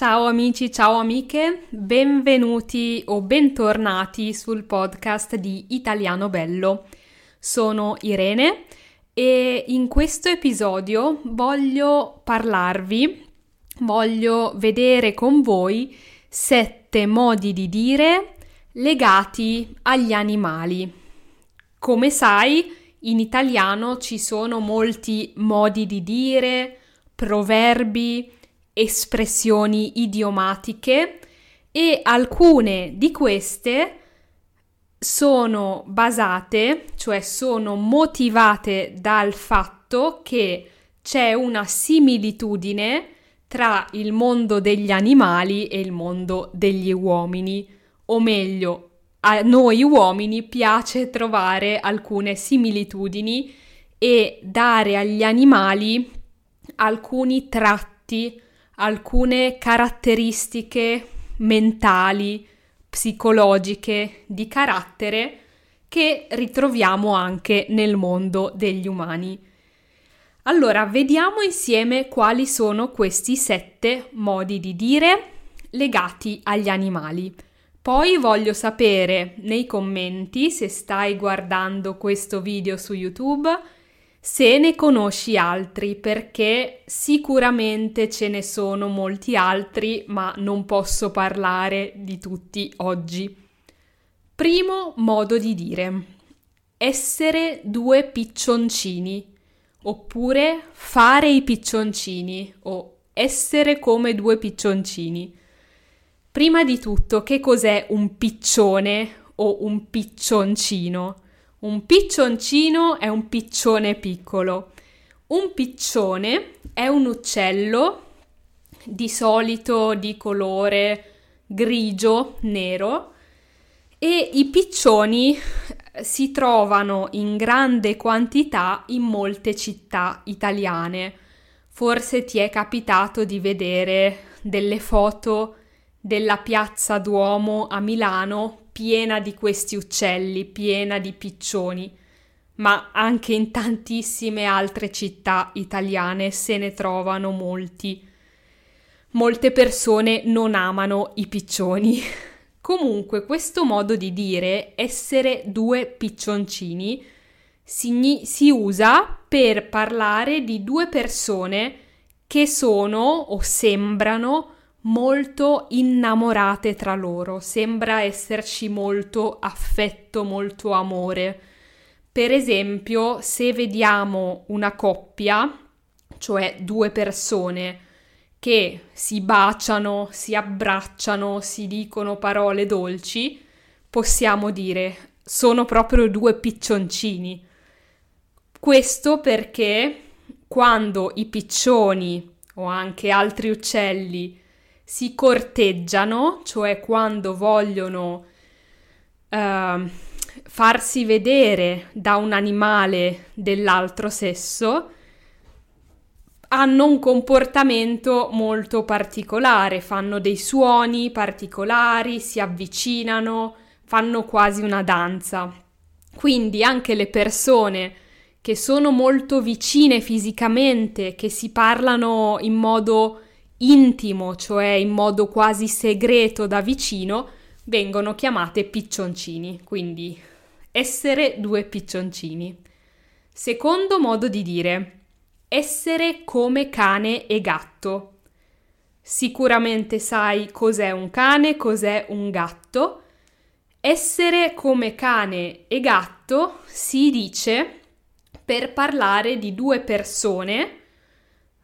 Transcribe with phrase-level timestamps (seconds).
[0.00, 6.86] Ciao amici, ciao amiche, benvenuti o bentornati sul podcast di Italiano Bello.
[7.38, 8.64] Sono Irene
[9.12, 13.26] e in questo episodio voglio parlarvi,
[13.80, 15.94] voglio vedere con voi
[16.26, 18.36] sette modi di dire
[18.72, 20.90] legati agli animali.
[21.78, 26.78] Come sai, in italiano ci sono molti modi di dire,
[27.14, 28.38] proverbi,
[28.80, 31.18] espressioni idiomatiche
[31.70, 33.96] e alcune di queste
[34.98, 40.70] sono basate, cioè sono motivate dal fatto che
[41.02, 43.08] c'è una similitudine
[43.48, 47.66] tra il mondo degli animali e il mondo degli uomini,
[48.06, 48.88] o meglio,
[49.20, 53.52] a noi uomini piace trovare alcune similitudini
[53.98, 56.10] e dare agli animali
[56.76, 58.40] alcuni tratti,
[58.80, 62.46] alcune caratteristiche mentali,
[62.88, 65.38] psicologiche, di carattere
[65.86, 69.38] che ritroviamo anche nel mondo degli umani.
[70.44, 75.24] Allora, vediamo insieme quali sono questi sette modi di dire
[75.70, 77.34] legati agli animali.
[77.82, 83.48] Poi voglio sapere nei commenti se stai guardando questo video su YouTube
[84.22, 91.92] se ne conosci altri perché sicuramente ce ne sono molti altri ma non posso parlare
[91.96, 93.34] di tutti oggi.
[94.34, 96.18] Primo modo di dire
[96.76, 99.26] essere due piccioncini
[99.82, 105.36] oppure fare i piccioncini o essere come due piccioncini.
[106.30, 111.22] Prima di tutto, che cos'è un piccione o un piccioncino?
[111.60, 114.70] Un piccioncino è un piccione piccolo.
[115.26, 118.04] Un piccione è un uccello
[118.82, 121.04] di solito di colore
[121.44, 123.12] grigio, nero
[123.98, 125.36] e i piccioni
[126.00, 131.12] si trovano in grande quantità in molte città italiane.
[131.68, 135.56] Forse ti è capitato di vedere delle foto
[136.00, 141.94] della piazza Duomo a Milano piena di questi uccelli, piena di piccioni,
[142.54, 148.02] ma anche in tantissime altre città italiane se ne trovano molti.
[149.10, 152.00] Molte persone non amano i piccioni.
[152.62, 157.04] Comunque questo modo di dire essere due piccioncini
[157.62, 161.74] si, si usa per parlare di due persone
[162.26, 171.40] che sono o sembrano molto innamorate tra loro, sembra esserci molto affetto, molto amore.
[172.10, 175.58] Per esempio, se vediamo una coppia,
[176.18, 177.88] cioè due persone
[178.38, 183.44] che si baciano, si abbracciano, si dicono parole dolci,
[183.88, 187.46] possiamo dire sono proprio due piccioncini.
[188.58, 190.02] Questo perché
[190.48, 194.39] quando i piccioni o anche altri uccelli
[194.90, 198.24] si corteggiano, cioè quando vogliono
[199.28, 199.88] uh,
[200.42, 204.90] farsi vedere da un animale dell'altro sesso,
[206.48, 215.54] hanno un comportamento molto particolare, fanno dei suoni particolari, si avvicinano, fanno quasi una danza.
[216.16, 217.94] Quindi anche le persone
[218.40, 223.20] che sono molto vicine fisicamente, che si parlano in modo
[223.60, 227.28] intimo, cioè in modo quasi segreto da vicino,
[227.64, 230.18] vengono chiamate piccioncini, quindi
[230.70, 232.56] essere due piccioncini.
[233.32, 234.98] Secondo modo di dire,
[235.48, 238.14] essere come cane e gatto.
[239.00, 243.02] Sicuramente sai cos'è un cane, cos'è un gatto.
[243.80, 247.80] Essere come cane e gatto si dice
[248.44, 250.79] per parlare di due persone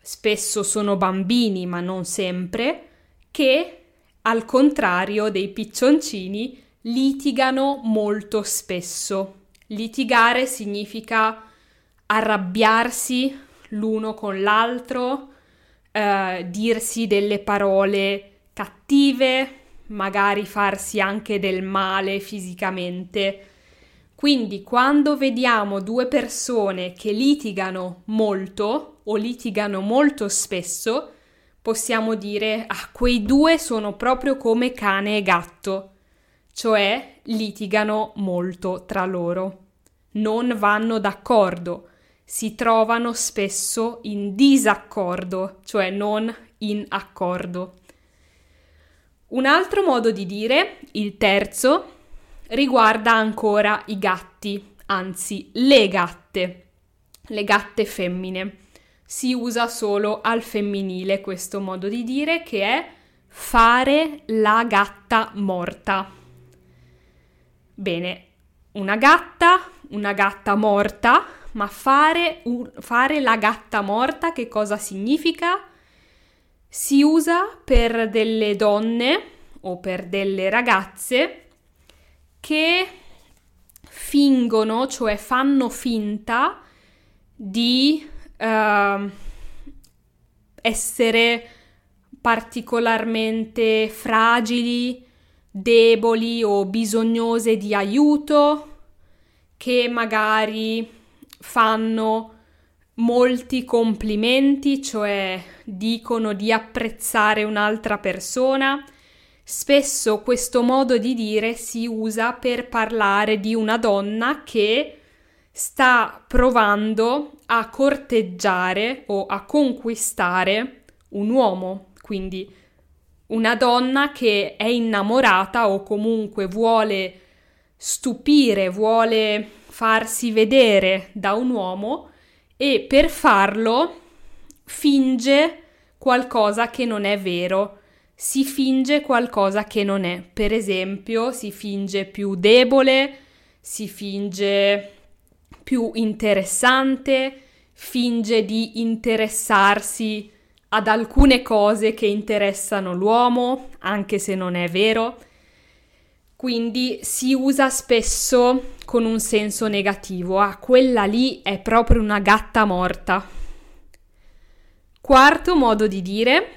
[0.06, 2.88] spesso sono bambini, ma non sempre,
[3.32, 3.78] che
[4.22, 9.46] al contrario dei piccioncini litigano molto spesso.
[9.66, 11.42] Litigare significa
[12.06, 13.36] arrabbiarsi
[13.70, 15.30] l'uno con l'altro,
[15.90, 19.54] eh, dirsi delle parole cattive,
[19.88, 23.46] magari farsi anche del male fisicamente.
[24.14, 31.12] Quindi quando vediamo due persone che litigano molto o litigano molto spesso,
[31.60, 35.90] possiamo dire ah, quei due sono proprio come cane e gatto,
[36.52, 39.64] cioè litigano molto tra loro,
[40.12, 41.88] non vanno d'accordo,
[42.24, 47.74] si trovano spesso in disaccordo, cioè non in accordo.
[49.28, 51.94] Un altro modo di dire, il terzo,
[52.48, 56.66] riguarda ancora i gatti, anzi le gatte,
[57.26, 58.58] le gatte femmine.
[59.06, 62.88] Si usa solo al femminile questo modo di dire che è
[63.28, 66.10] fare la gatta morta.
[67.72, 68.26] Bene,
[68.72, 72.42] una gatta, una gatta morta, ma fare,
[72.80, 75.62] fare la gatta morta che cosa significa?
[76.68, 79.22] Si usa per delle donne
[79.60, 81.48] o per delle ragazze
[82.40, 82.88] che
[83.82, 86.60] fingono, cioè fanno finta
[87.34, 89.10] di uh,
[90.60, 91.48] essere
[92.20, 95.04] particolarmente fragili,
[95.50, 98.78] deboli o bisognose di aiuto,
[99.56, 100.90] che magari
[101.38, 102.34] fanno
[102.94, 108.84] molti complimenti, cioè dicono di apprezzare un'altra persona.
[109.42, 114.98] Spesso questo modo di dire si usa per parlare di una donna che
[115.58, 120.82] sta provando a corteggiare o a conquistare
[121.12, 122.54] un uomo, quindi
[123.28, 127.20] una donna che è innamorata o comunque vuole
[127.74, 132.10] stupire, vuole farsi vedere da un uomo
[132.54, 134.00] e per farlo
[134.62, 135.62] finge
[135.96, 137.78] qualcosa che non è vero,
[138.14, 140.20] si finge qualcosa che non è.
[140.20, 143.20] Per esempio, si finge più debole,
[143.58, 144.95] si finge
[145.66, 147.42] più interessante,
[147.72, 150.30] finge di interessarsi
[150.68, 155.18] ad alcune cose che interessano l'uomo, anche se non è vero.
[156.36, 160.38] Quindi si usa spesso con un senso negativo.
[160.38, 163.28] Ah, quella lì è proprio una gatta morta.
[165.00, 166.50] Quarto modo di dire,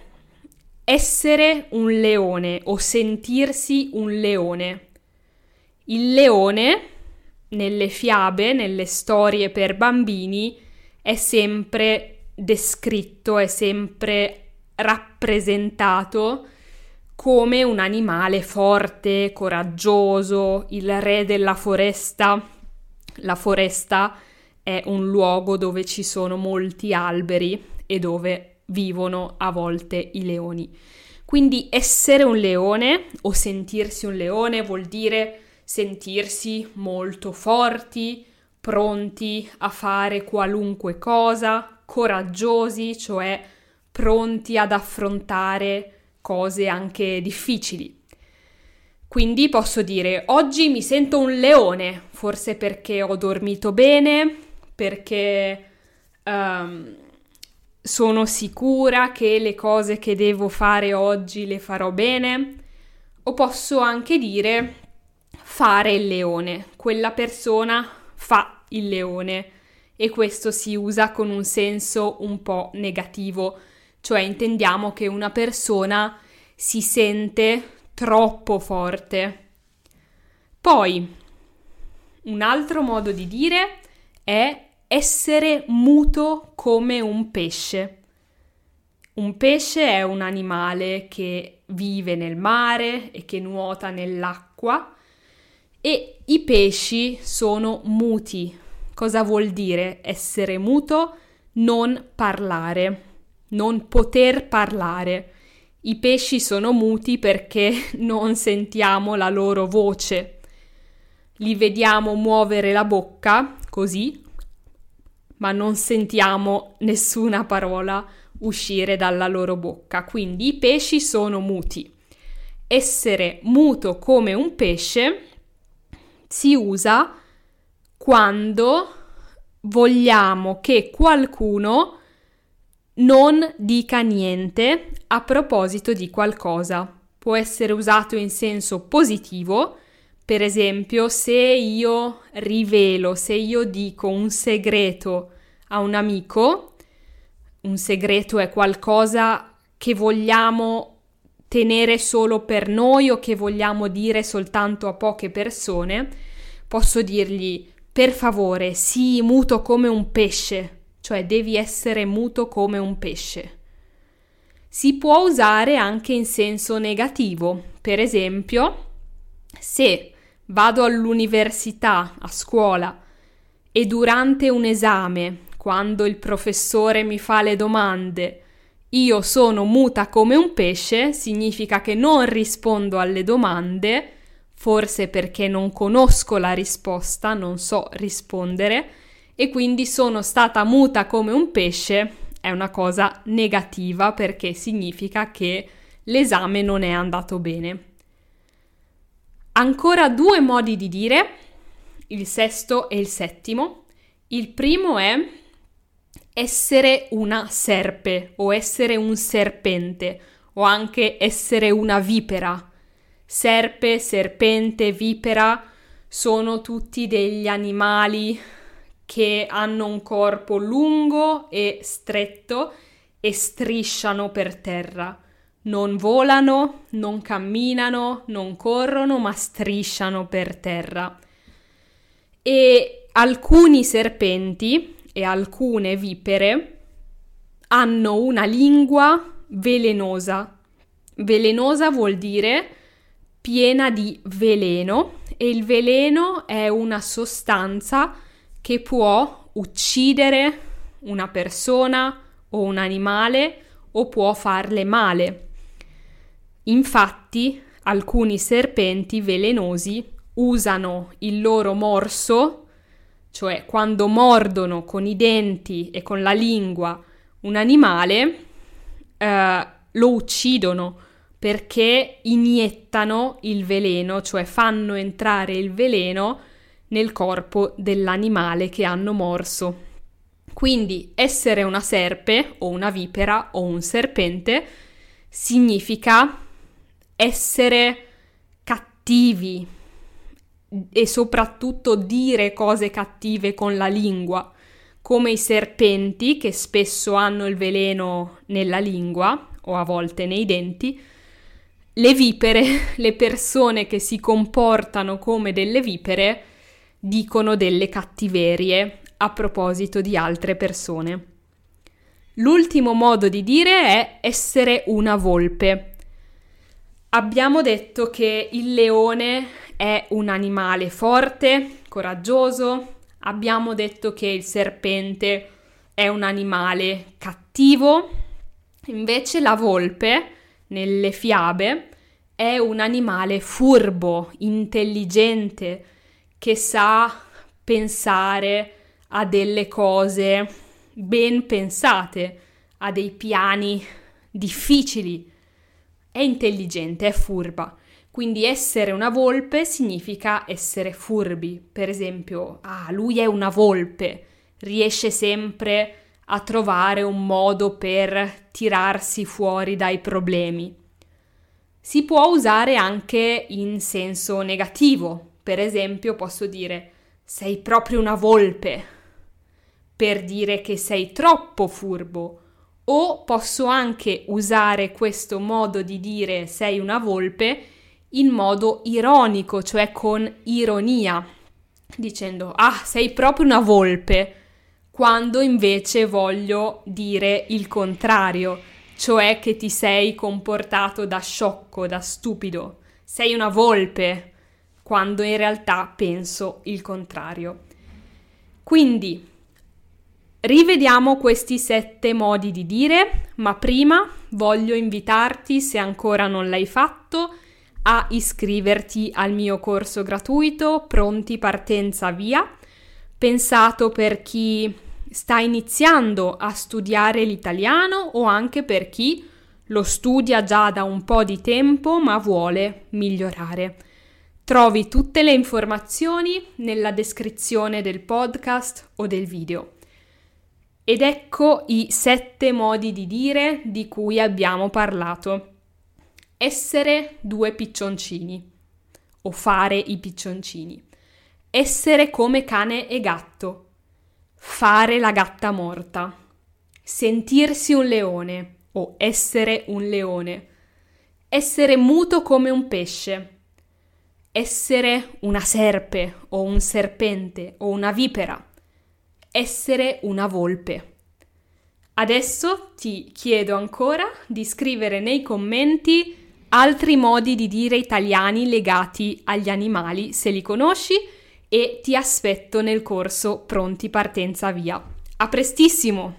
[0.84, 4.90] essere un leone o sentirsi un leone.
[5.86, 6.98] Il leone,
[7.50, 10.58] nelle fiabe, nelle storie per bambini,
[11.02, 14.44] è sempre descritto, è sempre
[14.76, 16.46] rappresentato
[17.16, 22.48] come un animale forte, coraggioso, il re della foresta.
[23.22, 24.16] La foresta
[24.64, 30.74] è un luogo dove ci sono molti alberi e dove vivono a volte i leoni.
[31.26, 38.26] Quindi essere un leone o sentirsi un leone vuol dire sentirsi molto forti,
[38.60, 43.40] pronti a fare qualunque cosa, coraggiosi, cioè
[43.92, 48.02] pronti ad affrontare cose anche difficili.
[49.08, 54.38] Quindi posso dire oggi mi sento un leone, forse perché ho dormito bene,
[54.74, 55.66] perché
[56.24, 56.96] um,
[57.80, 62.56] sono sicura che le cose che devo fare oggi le farò bene,
[63.22, 64.88] o posso anche dire
[65.60, 67.86] fare il leone, quella persona
[68.16, 69.52] fa il leone
[69.98, 73.60] e questo si usa con un senso un po' negativo
[74.00, 76.18] cioè intendiamo che una persona
[76.56, 79.48] si sente troppo forte.
[80.62, 81.16] Poi,
[82.22, 83.80] un altro modo di dire
[84.24, 87.98] è essere muto come un pesce.
[89.16, 94.94] Un pesce è un animale che vive nel mare e che nuota nell'acqua
[95.82, 98.58] e i pesci sono muti.
[98.94, 101.16] Cosa vuol dire essere muto?
[101.54, 103.08] Non parlare
[103.50, 105.34] non poter parlare.
[105.82, 110.40] I pesci sono muti perché non sentiamo la loro voce.
[111.38, 114.22] Li vediamo muovere la bocca così,
[115.38, 118.06] ma non sentiamo nessuna parola
[118.40, 120.04] uscire dalla loro bocca.
[120.04, 121.96] Quindi i pesci sono muti.
[122.68, 125.29] Essere muto come un pesce
[126.32, 127.12] si usa
[127.98, 128.94] quando
[129.62, 131.98] vogliamo che qualcuno
[133.00, 136.94] non dica niente a proposito di qualcosa.
[137.18, 139.78] Può essere usato in senso positivo,
[140.24, 145.32] per esempio se io rivelo, se io dico un segreto
[145.70, 146.76] a un amico,
[147.62, 150.99] un segreto è qualcosa che vogliamo
[151.50, 156.08] tenere solo per noi o che vogliamo dire soltanto a poche persone,
[156.66, 160.78] posso dirgli per favore sii muto come un pesce
[161.10, 163.58] cioè devi essere muto come un pesce.
[164.68, 168.86] Si può usare anche in senso negativo, per esempio,
[169.60, 170.14] se
[170.46, 173.02] vado all'università, a scuola,
[173.72, 178.44] e durante un esame, quando il professore mi fa le domande,
[178.90, 184.14] io sono muta come un pesce significa che non rispondo alle domande,
[184.54, 188.90] forse perché non conosco la risposta, non so rispondere,
[189.36, 195.68] e quindi sono stata muta come un pesce è una cosa negativa perché significa che
[196.04, 197.84] l'esame non è andato bene.
[199.54, 201.30] Ancora due modi di dire,
[202.08, 203.84] il sesto e il settimo.
[204.28, 205.16] Il primo è
[206.40, 210.22] essere una serpe o essere un serpente
[210.54, 212.72] o anche essere una vipera.
[213.26, 215.70] Serpe, serpente, vipera
[216.08, 218.40] sono tutti degli animali
[219.06, 222.72] che hanno un corpo lungo e stretto
[223.20, 225.22] e strisciano per terra.
[225.64, 231.20] Non volano, non camminano, non corrono, ma strisciano per terra.
[232.42, 236.78] E alcuni serpenti e alcune vipere
[237.68, 240.58] hanno una lingua velenosa.
[241.16, 242.76] Velenosa vuol dire
[243.42, 248.16] piena di veleno e il veleno è una sostanza
[248.62, 250.60] che può uccidere
[251.00, 255.48] una persona o un animale o può farle male.
[256.64, 262.68] Infatti, alcuni serpenti velenosi usano il loro morso,
[263.32, 267.02] cioè quando mordono con i denti e con la lingua
[267.42, 268.46] un animale,
[269.18, 270.98] eh, lo uccidono
[271.40, 276.40] perché iniettano il veleno, cioè fanno entrare il veleno
[276.90, 279.88] nel corpo dell'animale che hanno morso.
[280.52, 284.66] Quindi essere una serpe o una vipera o un serpente
[285.30, 286.40] significa
[287.16, 288.08] essere
[288.64, 289.66] cattivi
[290.92, 294.52] e soprattutto dire cose cattive con la lingua,
[295.02, 301.00] come i serpenti che spesso hanno il veleno nella lingua o a volte nei denti.
[301.94, 306.44] Le vipere, le persone che si comportano come delle vipere,
[307.00, 311.26] dicono delle cattiverie a proposito di altre persone.
[312.36, 315.96] L'ultimo modo di dire è essere una volpe.
[317.10, 319.48] Abbiamo detto che il leone
[319.80, 325.50] è un animale forte, coraggioso, abbiamo detto che il serpente
[325.94, 328.10] è un animale cattivo,
[328.88, 330.32] invece la volpe
[330.68, 331.88] nelle fiabe
[332.36, 335.86] è un animale furbo, intelligente,
[336.38, 337.18] che sa
[337.64, 338.74] pensare
[339.08, 340.46] a delle cose
[340.92, 342.40] ben pensate,
[342.80, 343.82] a dei piani
[344.30, 345.32] difficili.
[346.12, 347.79] È intelligente, è furba.
[348.12, 351.62] Quindi essere una volpe significa essere furbi.
[351.72, 354.26] Per esempio, ah, lui è una volpe,
[354.60, 355.94] riesce sempre
[356.26, 360.76] a trovare un modo per tirarsi fuori dai problemi.
[361.80, 366.92] Si può usare anche in senso negativo, per esempio, posso dire
[367.24, 368.98] sei proprio una volpe
[369.96, 372.40] per dire che sei troppo furbo.
[372.86, 377.64] O posso anche usare questo modo di dire sei una volpe
[378.12, 381.26] in modo ironico, cioè con ironia,
[381.96, 384.36] dicendo ah, sei proprio una volpe,
[384.92, 388.60] quando invece voglio dire il contrario,
[388.98, 392.80] cioè che ti sei comportato da sciocco, da stupido.
[393.04, 394.34] Sei una volpe,
[394.84, 397.60] quando in realtà penso il contrario.
[398.62, 399.26] Quindi
[400.42, 407.36] rivediamo questi sette modi di dire, ma prima voglio invitarti, se ancora non l'hai fatto,
[407.92, 412.48] a iscriverti al mio corso gratuito Pronti Partenza Via,
[413.18, 414.72] pensato per chi
[415.10, 419.28] sta iniziando a studiare l'italiano o anche per chi
[419.72, 423.78] lo studia già da un po' di tempo ma vuole migliorare.
[424.44, 429.78] Trovi tutte le informazioni nella descrizione del podcast o del video.
[430.84, 435.54] Ed ecco i sette modi di dire di cui abbiamo parlato.
[436.42, 438.50] Essere due piccioncini
[439.24, 440.82] o fare i piccioncini.
[441.50, 443.66] Essere come cane e gatto.
[444.36, 446.16] Fare la gatta morta.
[446.82, 450.48] Sentirsi un leone o essere un leone.
[451.28, 453.40] Essere muto come un pesce
[454.32, 458.52] essere una serpe o un serpente o una vipera,
[459.32, 460.96] essere una volpe.
[461.96, 469.50] Adesso ti chiedo ancora di scrivere nei commenti altri modi di dire italiani legati agli
[469.50, 470.94] animali se li conosci
[471.48, 474.82] e ti aspetto nel corso Pronti Partenza Via.
[475.18, 476.19] A prestissimo!